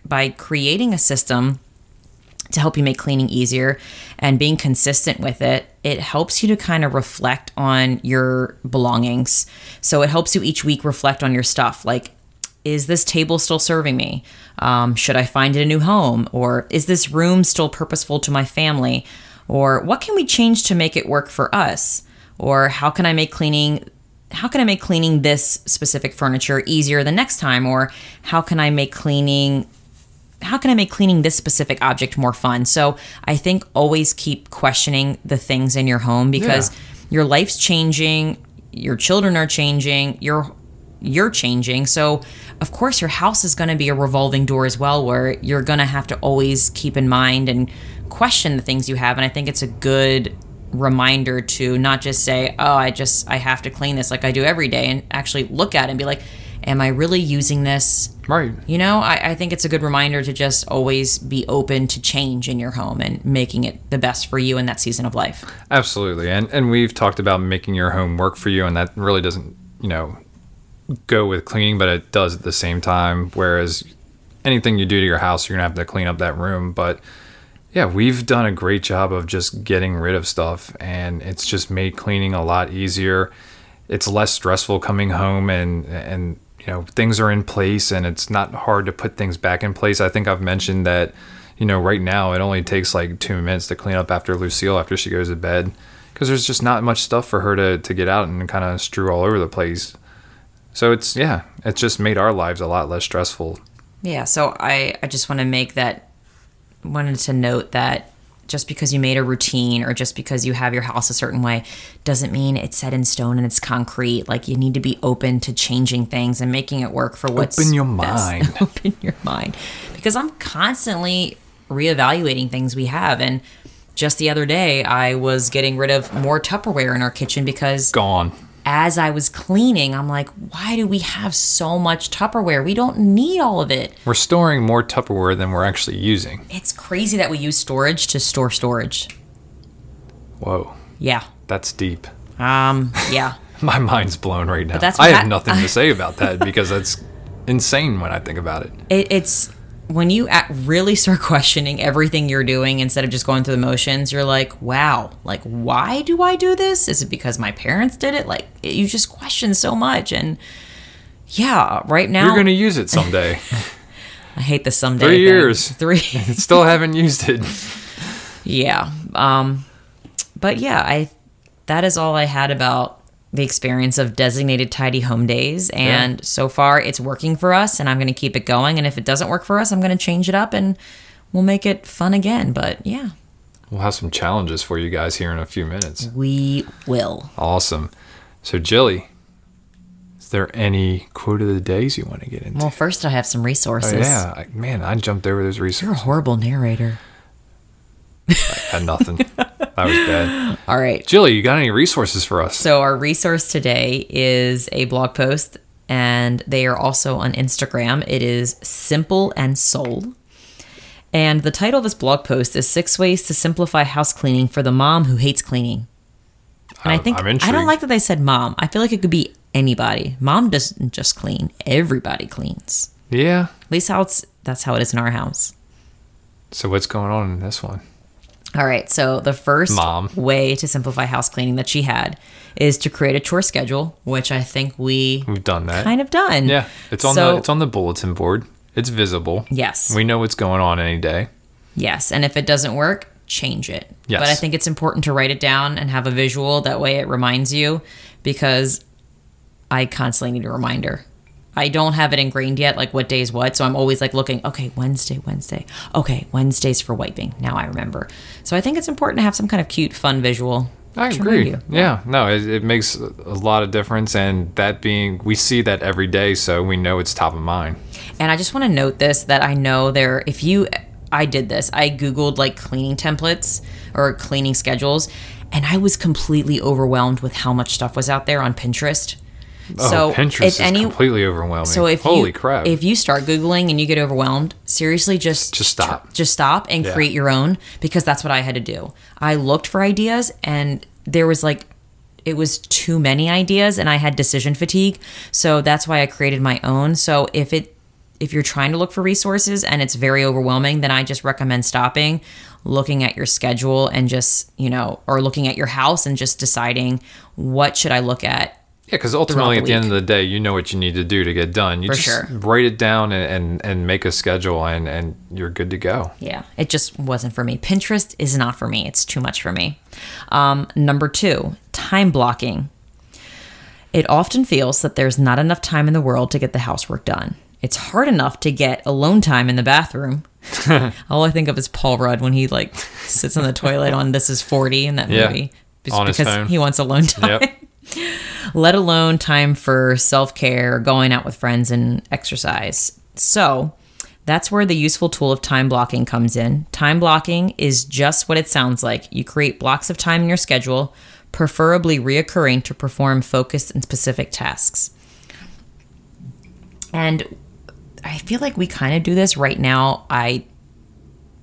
[0.05, 1.59] by creating a system
[2.51, 3.77] to help you make cleaning easier
[4.19, 9.45] and being consistent with it, it helps you to kind of reflect on your belongings.
[9.79, 11.85] So it helps you each week reflect on your stuff.
[11.85, 12.11] Like,
[12.63, 14.23] is this table still serving me?
[14.59, 16.27] Um, should I find it a new home?
[16.31, 19.05] Or is this room still purposeful to my family?
[19.47, 22.03] Or what can we change to make it work for us?
[22.37, 23.89] Or how can I make cleaning
[24.31, 27.65] how can I make cleaning this specific furniture easier the next time?
[27.65, 29.67] Or how can I make cleaning
[30.41, 32.65] how can I make cleaning this specific object more fun?
[32.65, 36.77] So I think always keep questioning the things in your home because Yeah.
[37.09, 38.37] your life's changing,
[38.71, 40.51] your children are changing, you're
[41.01, 41.85] you're changing.
[41.85, 42.21] So
[42.61, 45.63] of course your house is going to be a revolving door as well where you're
[45.63, 47.69] going to have to always keep in mind and
[48.09, 50.35] question the things you have and I think it's a good
[50.73, 54.31] reminder to not just say, "Oh, I just I have to clean this like I
[54.31, 56.21] do every day," and actually look at it and be like,
[56.63, 58.53] "Am I really using this Right.
[58.65, 62.01] you know, I, I think it's a good reminder to just always be open to
[62.01, 65.15] change in your home and making it the best for you in that season of
[65.15, 65.43] life.
[65.69, 66.29] Absolutely.
[66.29, 69.57] And and we've talked about making your home work for you and that really doesn't,
[69.81, 70.17] you know,
[71.07, 73.83] go with cleaning, but it does at the same time whereas
[74.43, 76.99] anything you do to your house you're to have to clean up that room, but
[77.73, 81.71] yeah, we've done a great job of just getting rid of stuff and it's just
[81.71, 83.31] made cleaning a lot easier.
[83.87, 88.29] It's less stressful coming home and and you know, things are in place and it's
[88.29, 89.99] not hard to put things back in place.
[89.99, 91.13] I think I've mentioned that
[91.57, 94.79] you know, right now it only takes like 2 minutes to clean up after Lucille
[94.79, 95.71] after she goes to bed
[96.13, 98.81] because there's just not much stuff for her to to get out and kind of
[98.81, 99.95] strew all over the place.
[100.73, 103.59] So it's yeah, it's just made our lives a lot less stressful.
[104.01, 106.09] Yeah, so I, I just want to make that,
[106.83, 108.11] wanted to note that
[108.47, 111.41] just because you made a routine or just because you have your house a certain
[111.41, 111.63] way
[112.03, 114.27] doesn't mean it's set in stone and it's concrete.
[114.27, 117.59] Like you need to be open to changing things and making it work for what's
[117.59, 118.25] Open your best.
[118.31, 118.53] mind.
[118.61, 119.55] open your mind.
[119.93, 121.37] Because I'm constantly
[121.69, 123.21] reevaluating things we have.
[123.21, 123.41] And
[123.95, 127.91] just the other day, I was getting rid of more Tupperware in our kitchen because
[127.91, 128.31] Gone.
[128.65, 132.63] As I was cleaning, I'm like, why do we have so much Tupperware?
[132.63, 133.93] We don't need all of it.
[134.05, 136.45] We're storing more Tupperware than we're actually using.
[136.49, 139.07] It's crazy that we use storage to store storage.
[140.39, 141.23] Whoa, Yeah.
[141.47, 142.07] that's deep.
[142.39, 143.35] Um, yeah.
[143.61, 144.79] My mind's blown right now.
[144.79, 147.03] that's I have nothing to say about that because that's
[147.47, 148.71] insane when I think about it.
[148.89, 149.51] it, it's
[149.93, 153.61] when you at really start questioning everything you're doing instead of just going through the
[153.61, 157.97] motions you're like wow like why do i do this is it because my parents
[157.97, 160.37] did it like you just question so much and
[161.29, 163.39] yeah right now You're going to use it someday.
[164.37, 165.23] i hate the someday Three thing.
[165.23, 165.69] years.
[165.71, 167.41] three Still haven't used it.
[168.45, 169.65] yeah um
[170.39, 171.09] but yeah i
[171.65, 173.00] that is all i had about
[173.33, 176.23] the experience of designated tidy home days and Yeah.
[176.23, 178.97] so far it's working for us and i'm going to keep it going and if
[178.97, 180.77] it doesn't work for us i'm going to change it up and
[181.31, 183.09] we'll make it fun again but yeah
[183.69, 186.09] We'll have some challenges for you guys here in a few minutes.
[186.13, 187.89] we will Awesome.
[188.43, 189.07] So, Jilly,
[190.19, 192.59] is there any quote of the days you want to get into?
[192.59, 195.83] well first i have some resources Oh, yeah, man, I jumped over those resources.
[195.83, 196.99] you're a horrible narrator
[198.27, 199.17] Had nothing.
[199.17, 200.57] that was bad.
[200.67, 202.55] all right Jilly, you got any resources for us?
[202.55, 205.57] So our resource today is a blog post,
[205.89, 208.03] and they are also on Instagram.
[208.07, 210.13] It is Simple and Soul.
[211.13, 214.63] And the title of this blog post is Six Ways to Simplify House Cleaning for
[214.63, 215.87] the Mom Who Hates Cleaning.
[216.83, 218.55] And I think I don't like that they said mom.
[218.57, 220.15] I feel like it could be anybody.
[220.21, 221.51] Mom doesn't just clean.
[221.65, 222.91] Everybody cleans.
[223.09, 223.47] yeah.
[223.63, 225.53] At least how it's that's how it is in our house.
[226.51, 227.81] So, what's going on in this one?
[228.55, 228.89] All right.
[228.89, 230.09] So the first Mom.
[230.15, 232.19] way to simplify house cleaning that she had
[232.57, 235.83] is to create a chore schedule, which I think we We've done that.
[235.85, 236.47] kind of done.
[236.49, 238.45] Yeah, it's on So- the it's on the bulletin board.
[238.75, 239.45] It's visible.
[239.49, 239.93] Yes.
[239.95, 241.27] We know what's going on any day.
[241.75, 242.11] Yes.
[242.11, 243.89] And if it doesn't work, change it.
[244.07, 244.19] Yes.
[244.19, 246.61] But I think it's important to write it down and have a visual.
[246.61, 247.81] That way it reminds you
[248.23, 248.83] because
[249.69, 251.05] I constantly need a reminder.
[251.55, 253.55] I don't have it ingrained yet, like what day is what.
[253.57, 255.65] So I'm always like looking, okay, Wednesday, Wednesday.
[255.93, 257.35] Okay, Wednesday's for wiping.
[257.39, 258.07] Now I remember.
[258.43, 260.69] So I think it's important to have some kind of cute, fun visual.
[260.95, 261.49] I agree.
[261.49, 261.59] you.
[261.69, 265.81] Yeah, no, it, it makes a lot of difference, and that being we see that
[265.81, 267.77] every day, so we know it's top of mind.
[268.19, 270.67] And I just want to note this that I know there, if you,
[271.11, 273.61] I did this, I Googled like cleaning templates
[273.93, 275.07] or cleaning schedules,
[275.53, 279.15] and I was completely overwhelmed with how much stuff was out there on Pinterest.
[279.79, 281.65] Oh, Pinterest is completely overwhelming.
[281.65, 285.53] So if holy you, crap, if you start googling and you get overwhelmed, seriously, just
[285.53, 286.13] Just stop.
[286.13, 286.93] just stop and Yeah.
[286.93, 288.93] create your own because that's what I had to do.
[289.19, 291.65] I looked for ideas and there was like
[292.23, 294.99] it was too many ideas and I had decision fatigue.
[295.31, 296.95] So that's why I created my own.
[296.95, 297.75] So if it
[298.19, 301.65] if you're trying to look for resources and it's very overwhelming, then I just recommend
[301.65, 302.21] stopping,
[302.63, 306.37] looking at your schedule and just, you know, or looking at your house and just
[306.39, 307.01] deciding
[307.33, 308.60] what should I look at
[308.91, 310.95] yeah, because ultimately the at the end of the day, you know what you need
[310.95, 311.81] to do to get done.
[311.81, 312.27] You For just sure.
[312.39, 316.11] write it down and, and and make a schedule, and and you're good to go.
[316.19, 317.57] Yeah, it just wasn't for me.
[317.57, 318.87] Pinterest is not for me.
[318.87, 319.79] It's too much for me.
[320.29, 322.69] Um, number two, time blocking.
[323.93, 327.03] It often feels that there's not enough time in the world to get the housework
[327.05, 327.35] done.
[327.61, 330.23] It's hard enough to get alone time in the bathroom.
[331.09, 334.11] All I think of is Paul Rudd when he like sits in the toilet on
[334.13, 335.51] This Is 40 in that Yeah, movie.
[335.83, 336.47] Just on his because phone.
[336.47, 337.60] he wants alone time Yep.
[338.53, 342.99] Let alone time for self care, going out with friends, and exercise.
[343.15, 343.73] So,
[344.25, 346.65] that's where the useful tool of time blocking comes in.
[346.71, 349.11] Time blocking is just what it sounds like.
[349.11, 350.93] You create blocks of time in your schedule,
[351.31, 354.91] preferably reoccurring to perform focused and specific tasks.
[356.93, 357.35] And
[358.03, 360.05] I feel like we kind of do this right now.
[360.09, 360.45] I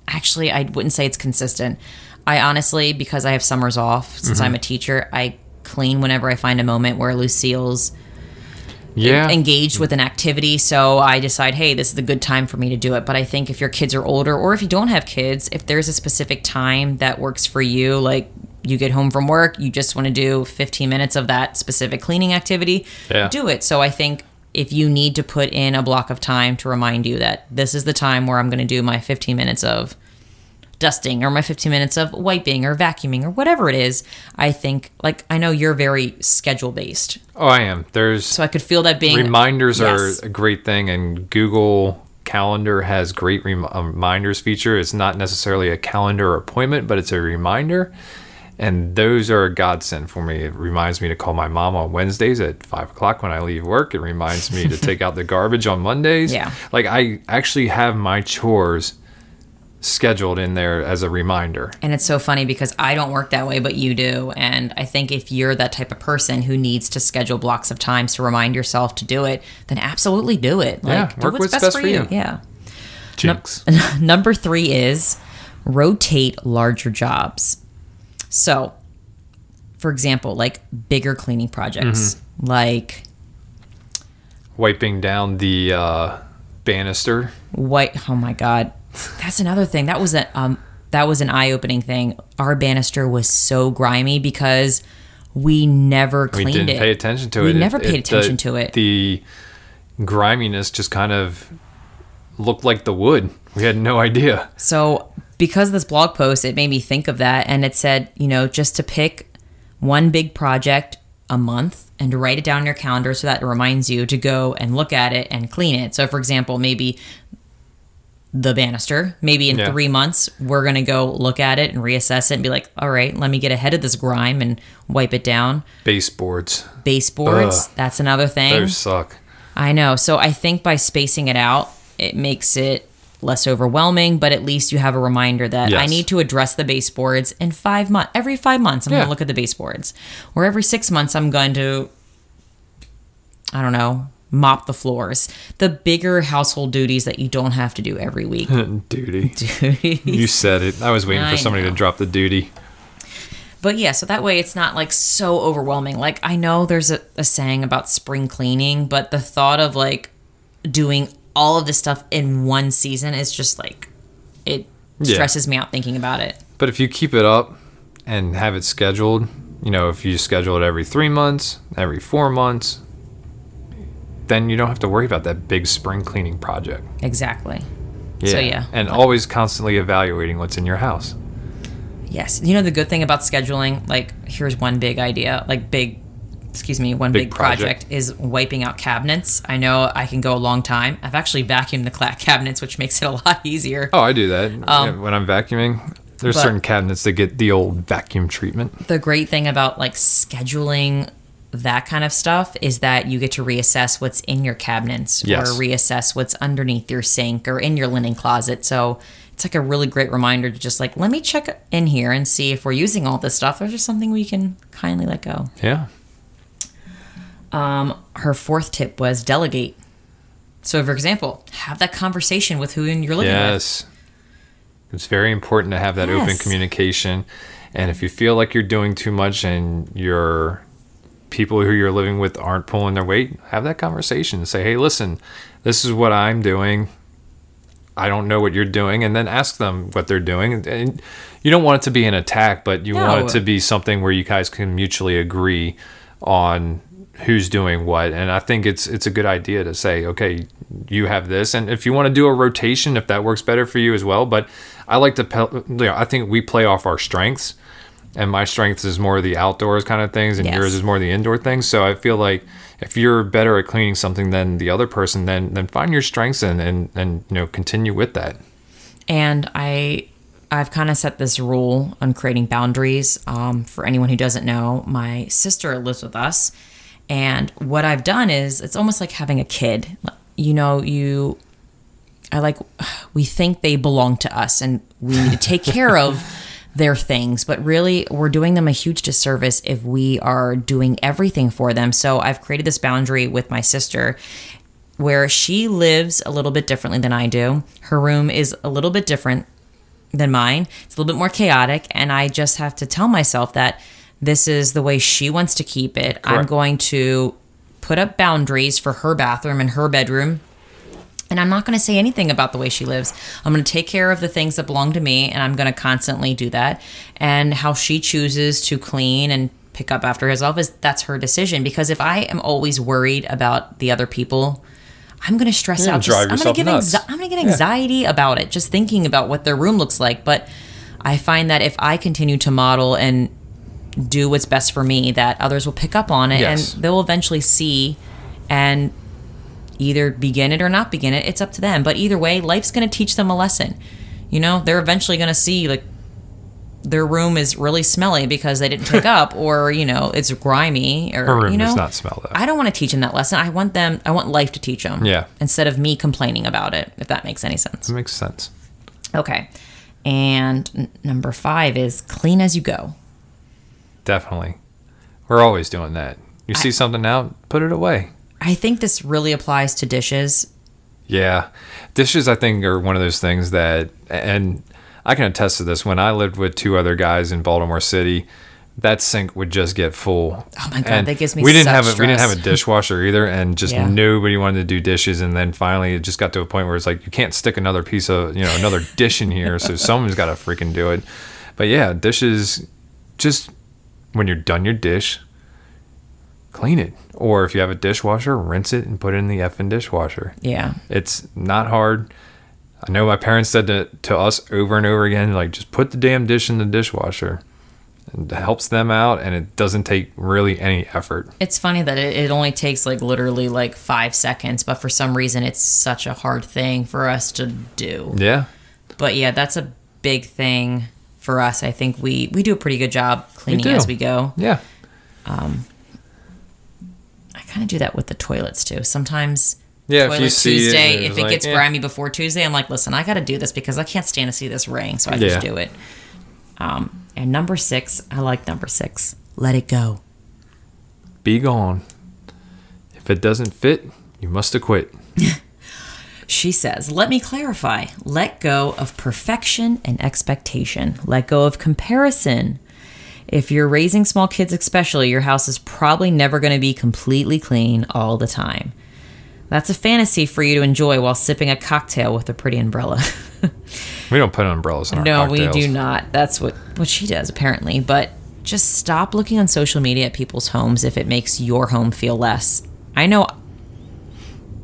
[0.06, 1.78] actually I wouldn't say it's consistent.
[2.26, 4.44] I honestly, because I have summers off since mm-hmm.
[4.44, 7.92] I'm a teacher, I clean whenever I find a moment where Lucille's
[8.94, 10.58] Yeah, engaged with an activity.
[10.58, 13.06] So I decide, hey, this is a good time for me to do it.
[13.06, 15.66] But I think if your kids are older or if you don't have kids, if
[15.66, 18.28] there's a specific time that works for you, like
[18.64, 22.02] you get home from work, you just want to do 15 minutes of that specific
[22.02, 23.28] cleaning activity, Yeah.
[23.28, 23.62] do it.
[23.62, 27.06] So I think if you need to put in a block of time to remind
[27.06, 29.94] you that this is the time where I'm going to do my 15 minutes of
[30.78, 34.04] dusting or my 15 minutes of wiping or vacuuming or whatever it is,
[34.36, 37.18] I think, like, I know you're very schedule based.
[37.36, 37.84] oh, I am.
[37.92, 40.22] There's So I could feel that being reminders Yes.
[40.22, 44.78] are a great thing, and Google Calendar has great rem- uh, reminders feature.
[44.78, 47.92] It's not necessarily a calendar appointment, but it's a reminder,
[48.58, 50.42] and those are a godsend for me.
[50.44, 53.64] It reminds me to call my mom on Wednesdays at five o'clock when I leave
[53.64, 53.94] work.
[53.94, 56.32] It reminds me to take out the garbage on Mondays.
[56.38, 56.50] Yeah.
[56.70, 58.94] like I actually have my chores
[59.80, 61.72] scheduled in there as a reminder.
[61.82, 64.32] And it's so funny because I don't work that way, but you do.
[64.32, 67.78] And I think if you're that type of person who needs to schedule blocks of
[67.78, 70.80] times to remind yourself to do it, then absolutely do it.
[70.82, 72.06] Yeah, Like, do work what's what's best, for you.
[72.10, 72.40] Yeah.
[73.16, 73.64] Jinx.
[74.00, 75.16] Number three is
[75.64, 77.58] rotate larger jobs.
[78.30, 78.72] So,
[79.78, 82.46] for example, like bigger cleaning projects, Mm-hmm.
[82.46, 83.02] like
[84.56, 86.18] Wiping down the uh,
[86.64, 87.30] banister.
[87.52, 88.08] white.
[88.08, 88.72] Oh my god,
[89.20, 89.86] that's another thing.
[89.86, 90.58] That was a um,
[90.90, 92.18] that was an eye opening thing.
[92.38, 94.82] Our banister was so grimy because
[95.34, 96.78] we never We cleaned didn't it.
[96.78, 97.56] pay attention to We it.
[97.56, 98.72] It- never paid it- attention the, to it.
[98.72, 99.22] The
[100.04, 101.50] griminess just kind of
[102.38, 103.30] looked like the wood.
[103.54, 104.48] We had no idea.
[104.56, 107.46] So, because of this blog post, it made me think of that.
[107.48, 109.34] And it said, you know, just to pick
[109.80, 110.96] one big project
[111.30, 114.06] a month and to write it down in your calendar so that it reminds you
[114.06, 115.94] to go and look at it and clean it.
[115.94, 116.98] So, for example, maybe
[118.34, 119.70] the banister, maybe in Yeah.
[119.70, 122.70] three months, we're going to go look at it and reassess it and be like,
[122.76, 125.62] all right, let me get ahead of this grime and wipe it down.
[125.84, 126.64] Baseboards.
[126.84, 127.72] Baseboards, Ugh.
[127.74, 128.52] that's another thing.
[128.52, 129.16] Those suck.
[129.56, 129.96] I know.
[129.96, 132.88] So I think by spacing it out, it makes it
[133.22, 136.64] less overwhelming, but at least you have a reminder that I need to address the
[136.64, 138.10] baseboards in five months.
[138.14, 139.94] Every five months, I'm going to look at the baseboards.
[140.36, 141.88] Or every six months, I'm going to,
[143.52, 145.28] I don't know, mop the floors.
[145.58, 148.48] The bigger household duties that you don't have to do every week.
[148.88, 149.28] duty.
[149.30, 150.00] Duty.
[150.04, 150.82] You said it.
[150.82, 151.70] I was waiting I for somebody know.
[151.70, 152.50] to drop the duty.
[153.60, 155.98] But yeah, so that way it's not like so overwhelming.
[155.98, 160.10] Like I know there's a, a saying about spring cleaning, but the thought of like
[160.62, 163.88] doing all of this stuff in one season is just like
[164.46, 164.66] it
[165.00, 165.14] Yeah.
[165.14, 166.36] stresses me out thinking about it.
[166.58, 167.56] But if you keep it up
[168.06, 169.26] and have it scheduled,
[169.62, 172.80] you know, if you schedule it every three months, every four months,
[174.28, 176.84] then you don't have to worry about that big spring cleaning project.
[177.02, 177.60] Exactly.
[178.20, 178.30] Yeah.
[178.30, 178.64] So yeah.
[178.72, 181.14] And always constantly evaluating what's in your house.
[182.06, 182.40] Yes.
[182.42, 186.00] You know the good thing about scheduling, like here's one big idea, like big
[186.48, 187.60] excuse me, one big, Big project.
[187.82, 187.86] project.
[187.92, 189.42] is wiping out cabinets.
[189.46, 190.98] I know I can go a long time.
[191.02, 193.90] I've actually vacuumed the cabinets, which makes it a lot easier.
[193.92, 195.96] Oh, I do that Yeah, when I'm vacuuming.
[196.18, 198.88] There's Um, certain cabinets that get the old vacuum treatment.
[198.88, 201.10] the great thing about like scheduling
[201.50, 205.48] that kind of stuff is that you get to reassess what's in your cabinets Yes.
[205.48, 208.64] or reassess what's underneath your sink or in your linen closet.
[208.66, 208.98] So
[209.32, 212.28] it's like a really great reminder to just like, let me check in here and
[212.28, 215.46] see if we're using all this stuff or just something we can kindly let go.
[215.62, 215.86] Yeah.
[217.52, 219.74] Um, her fourth tip was delegate.
[220.62, 223.26] So, for example, have that conversation with who you're living with.
[223.52, 223.86] Yes.
[224.92, 227.24] It's very important to have that open communication.
[227.74, 230.62] And if you feel like you're doing too much and your
[231.30, 234.44] people who you're living with aren't pulling their weight, have that conversation.
[234.46, 235.20] Say, hey, listen,
[235.62, 236.88] this is what I'm doing.
[237.96, 239.02] I don't know what you're doing.
[239.04, 240.66] And then ask them what they're doing.
[240.66, 241.02] And-
[241.42, 244.02] you don't want it to be an attack, but you want it to be something
[244.02, 245.76] where you guys can mutually agree
[246.20, 246.80] on
[247.24, 248.12] who's doing what.
[248.12, 250.46] And I think it's it's a good idea to say, okay,
[250.88, 253.66] you have this, and if you want to do a rotation, if that works better
[253.66, 254.26] for you as well.
[254.26, 254.48] But
[254.88, 257.54] I like to, you know, I think we play off our strengths,
[258.16, 260.56] and my strengths is more the outdoors kind of things, and Yes.
[260.56, 261.66] yours is more the indoor things.
[261.66, 262.44] So I feel like
[262.80, 266.42] if you're better at cleaning something than the other person, then then find your strengths
[266.42, 268.36] and and and you know continue with that.
[269.08, 270.08] and I
[270.50, 273.18] I've kind of set this rule on creating boundaries.
[273.26, 276.52] Um, for anyone who doesn't know, my sister lives with us,
[277.10, 279.96] and what I've done is it's almost like having a kid.
[280.36, 281.36] You know, you
[282.32, 282.58] I like
[283.14, 286.22] we think they belong to us and we need to take care of
[286.78, 291.50] their things, but really we're doing them a huge disservice if we are doing everything
[291.50, 291.92] for them.
[291.92, 294.16] So I've created this boundary with my sister
[294.96, 297.62] where she lives a little bit differently than I do.
[297.82, 299.46] Her room is a little bit different
[300.12, 300.66] than mine.
[300.84, 303.80] It's a little bit more chaotic and I just have to tell myself that
[304.20, 306.18] this is the way she wants to keep it.
[306.24, 307.34] I'm going to
[307.80, 310.40] put up boundaries for her bathroom and her bedroom
[311.30, 313.12] and I'm not going to say anything about the way she lives.
[313.44, 315.66] I'm going to take care of the things that belong to me, and I'm going
[315.66, 316.80] to constantly do that.
[317.16, 321.62] And how she chooses to clean and pick up after herself is that's her decision.
[321.62, 324.64] Because if I am always worried about the other people,
[325.26, 326.02] I'm going to stress You're out.
[326.02, 326.94] drive I'm going to yourself get nuts.
[326.94, 330.00] anxi- I'm going to get anxiety about it just thinking about what their room looks
[330.00, 330.24] like.
[330.24, 330.48] But
[331.00, 333.28] I find that if I continue to model and
[334.08, 336.74] do what's best for me, that others will pick up on it Yes.
[336.74, 337.96] and they'll eventually see
[338.48, 338.92] and
[339.78, 341.26] either begin it or not begin it.
[341.26, 341.82] It's up to them.
[341.82, 343.78] But either way, life's going to teach them a lesson.
[344.30, 345.82] You know, they're eventually going to see like
[346.82, 351.14] their room is really smelly because they didn't pick up, or you know, it's grimy,
[351.14, 352.36] or Her room you know, does not smell that.
[352.36, 353.38] I don't want to teach them that lesson.
[353.38, 354.00] I want them.
[354.04, 355.04] I want life to teach them.
[355.04, 355.26] Yeah.
[355.40, 357.88] Instead of me complaining about it, if that makes any sense.
[357.88, 358.50] Makes sense.
[359.14, 359.48] Okay.
[360.04, 362.94] And n- number five is clean as you go.
[364.04, 364.54] Definitely.
[365.28, 366.16] We're always doing that.
[366.46, 368.10] You see something out, put it away.
[368.40, 370.46] I think this really applies to dishes.
[371.06, 371.48] Yeah.
[371.94, 374.62] Dishes, I think, are one of those things that, and
[375.04, 375.84] I can attest to this.
[375.84, 378.26] When I lived with two other guys in Baltimore City,
[378.76, 380.46] that sink would just get full.
[380.60, 382.40] Oh my God, And that gives me we didn't have a, we didn't have a
[382.40, 383.88] dishwasher either, and just Yeah.
[383.88, 385.20] nobody wanted to do dishes.
[385.20, 387.56] And then finally, it just got to a point where it's like you can't stick
[387.56, 390.92] another piece of you know another dish in here, so someone's got to freaking do
[390.92, 391.02] it.
[391.56, 392.68] But yeah, dishes,
[393.16, 393.50] just
[394.12, 395.18] when you're done your dish,
[396.58, 396.92] clean it.
[397.14, 400.34] Or if you have a dishwasher, rinse it and put it in the effing dishwasher.
[400.40, 400.74] Yeah.
[400.88, 402.12] It's not hard.
[402.82, 405.92] I know my parents said to, to us over and over again, like, just put
[405.92, 407.40] the damn dish in the dishwasher.
[408.12, 411.30] It helps them out and it doesn't take really any effort.
[411.40, 415.16] It's funny that it, it only takes like literally like five seconds, but for some
[415.16, 417.46] reason it's such a hard thing for us to
[417.76, 418.14] do.
[418.16, 418.46] Yeah.
[418.96, 419.70] But yeah, that's a
[420.02, 420.84] big thing
[421.18, 421.62] for us.
[421.62, 423.70] I think we we do a pretty good job cleaning do.
[423.70, 424.32] as we go.
[424.36, 424.60] Yeah.
[425.26, 425.50] I
[427.58, 428.84] kind of do that with the toilets too.
[428.84, 429.56] Sometimes
[429.88, 431.52] Yeah, if toilet you see it, Tuesday, it's if it like, gets eh.
[431.52, 434.28] grimy before Tuesday, I'm like, listen, I got to do this because I can't stand
[434.28, 435.70] to see this ring, so I just do it.
[436.58, 439.16] Um, and number six, I like number six.
[439.36, 440.00] Let it go.
[441.24, 441.82] Be gone.
[442.94, 443.90] If it doesn't fit,
[444.20, 444.94] you must acquit.
[446.30, 447.86] She says, Let me clarify.
[448.04, 450.96] Let go of perfection and expectation.
[451.06, 452.58] Let go of comparison.
[453.28, 457.38] If you're raising small kids, especially, your house is probably never going to be completely
[457.38, 458.72] clean all the time.
[459.48, 463.02] That's a fantasy for you to enjoy while sipping a cocktail with a pretty umbrella.
[464.10, 465.54] We don't put umbrellas in our no, cocktails.
[465.54, 466.12] we do not.
[466.12, 467.80] That's what, what she does, apparently.
[467.80, 468.10] But
[468.42, 472.16] just stop looking on social media at people's homes if it makes your home feel
[472.16, 472.62] less.
[472.96, 473.26] I know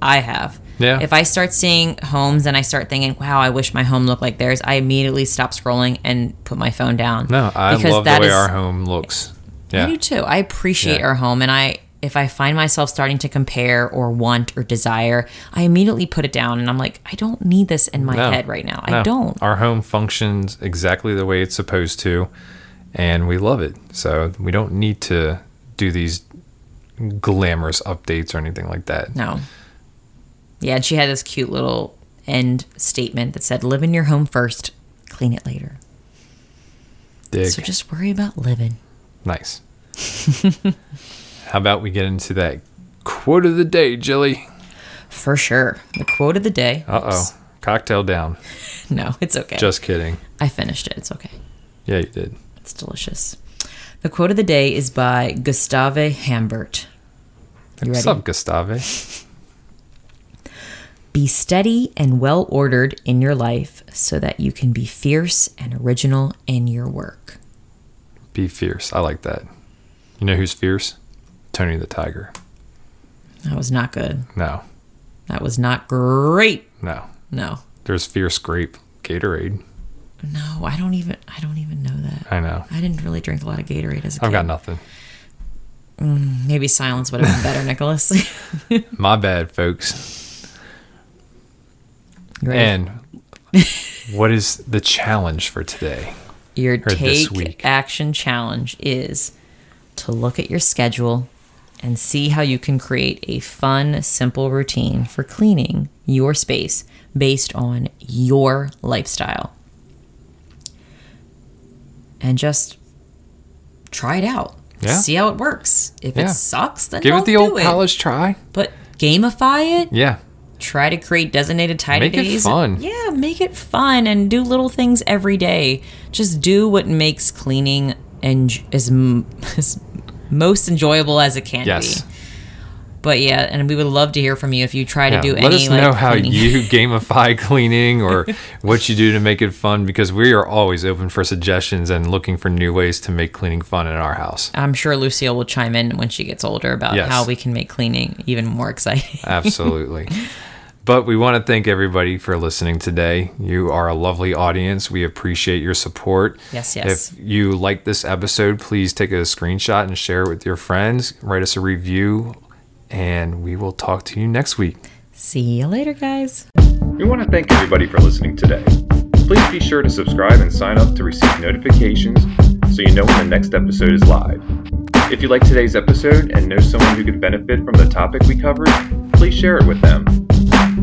[0.00, 0.60] I have.
[0.78, 1.00] Yeah.
[1.00, 4.22] If I start seeing homes and I start thinking, wow, I wish my home looked
[4.22, 7.26] like theirs, I immediately stop scrolling and put my phone down.
[7.30, 9.32] No, I Because love the way is- our home looks.
[9.70, 9.86] Yeah.
[9.86, 10.16] I do too.
[10.22, 11.06] I appreciate Yeah.
[11.06, 15.26] our home, and I if I find myself starting to compare or want or desire,
[15.54, 18.30] I immediately put it down, and I'm like, I don't need this in my No.
[18.30, 18.84] head right now.
[18.84, 19.40] I don't.
[19.42, 22.28] Our home functions exactly the way it's supposed to,
[22.94, 23.76] and we love it.
[23.92, 25.40] So we don't need to
[25.78, 26.20] do these
[27.20, 29.16] glamorous updates or anything like that.
[29.16, 29.40] No.
[30.64, 31.96] Yeah, and she had this cute little
[32.26, 34.70] end statement that said, "Live in your home first,
[35.10, 35.76] clean it later."
[37.30, 37.48] Dig.
[37.48, 38.78] So just worry about living.
[39.24, 39.60] nice.
[41.46, 42.60] How about we get into that
[43.04, 44.48] quote of the day, Jilly?
[45.08, 45.78] For sure.
[45.98, 46.84] The quote of the day.
[46.88, 47.36] Uh oh.
[47.60, 48.36] Cocktail down.
[48.90, 49.56] No, it's okay.
[49.56, 50.18] Just kidding.
[50.40, 50.98] I finished it.
[50.98, 51.30] It's okay.
[51.86, 52.34] Yeah, you did.
[52.58, 53.38] It's delicious.
[54.02, 56.86] The quote of the day is by Gustave Hambert.
[57.82, 58.18] You What's ready?
[58.18, 59.24] up, Gustave?
[61.14, 65.72] Be steady and well ordered in your life so that you can be fierce and
[65.80, 67.36] original in your work.
[68.32, 68.92] Be fierce.
[68.92, 69.42] I like that.
[70.18, 70.96] You know who's fierce?
[71.52, 72.32] Tony the Tiger.
[73.44, 74.24] That was not good.
[74.36, 74.62] No,
[75.28, 76.68] That was not great.
[76.82, 77.04] no.
[77.30, 77.60] No.
[77.84, 79.62] There's fierce grape Gatorade.
[80.32, 82.26] No, I don't even I don't even know that.
[82.32, 82.64] I know.
[82.72, 84.26] I didn't really drink a lot of Gatorade as a kid.
[84.26, 84.78] I've got nothing.
[85.98, 88.12] Mm, maybe silence would have been better, Nicholas.
[88.98, 90.23] My bad, folks.
[92.46, 92.90] And
[94.12, 96.14] what is the challenge for today?
[96.56, 99.32] Your take action challenge is
[99.96, 101.28] to look at your schedule
[101.82, 106.84] and see how you can create a fun, simple routine for cleaning your space
[107.16, 109.52] based on your lifestyle.
[112.20, 112.78] And just
[113.90, 114.56] try it out.
[114.80, 114.96] Yeah.
[114.96, 115.92] See how it works.
[116.02, 116.24] If Yeah.
[116.30, 117.62] it sucks, then Give it the old it.
[117.62, 118.36] college try.
[118.52, 120.16] But gamify it Yeah.
[120.64, 122.80] Try to create designated tidy Make it fun.
[122.80, 125.82] Yeah, make it fun and do little things every day.
[126.12, 129.78] Just do what makes cleaning and m- is
[130.30, 132.02] most enjoyable as it can Yes.
[132.02, 132.10] be.
[133.02, 135.20] But yeah, and we would love to hear from you if you try to Yeah.
[135.20, 136.32] do Let any us like know how cleaning.
[136.32, 138.24] you gamify cleaning or
[138.62, 142.10] what you do to make it fun because we are always open for suggestions and
[142.10, 144.50] looking for new ways to make cleaning fun in our house.
[144.54, 147.10] I'm sure Lucille will chime in when she gets older about Yes.
[147.10, 149.20] how we can make cleaning even more exciting.
[149.26, 150.08] Absolutely.
[150.84, 153.30] But we want to thank everybody for listening today.
[153.40, 154.90] You are a lovely audience.
[154.90, 156.38] We appreciate your support.
[156.52, 157.10] Yes, yes.
[157.10, 161.14] If you like this episode, please take a screenshot and share it with your friends.
[161.22, 162.34] Write us a review,
[162.90, 164.76] and we will talk to you next week.
[165.12, 166.48] See you later, guys.
[166.82, 168.62] We want to thank everybody for listening today.
[169.26, 172.20] Please be sure to subscribe and sign up to receive notifications
[172.76, 174.42] so you know when the next episode is live.
[175.10, 178.38] If you like today's episode and know someone who could benefit from the topic we
[178.38, 178.68] covered,
[179.14, 180.23] please share it with them.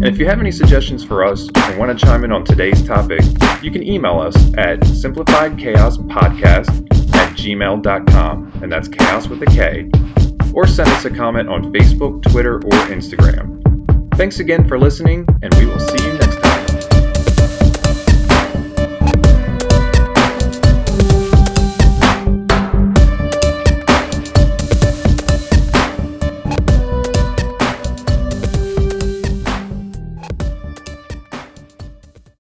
[0.01, 2.81] And if you have any suggestions for us or want to chime in on today's
[2.81, 3.21] topic,
[3.61, 9.91] you can email us at simplifiedchaospodcast at gmail.com, and that's chaos with a K,
[10.53, 13.61] or send us a comment on Facebook, Twitter, or Instagram.
[14.15, 16.17] Thanks again for listening, and we will see you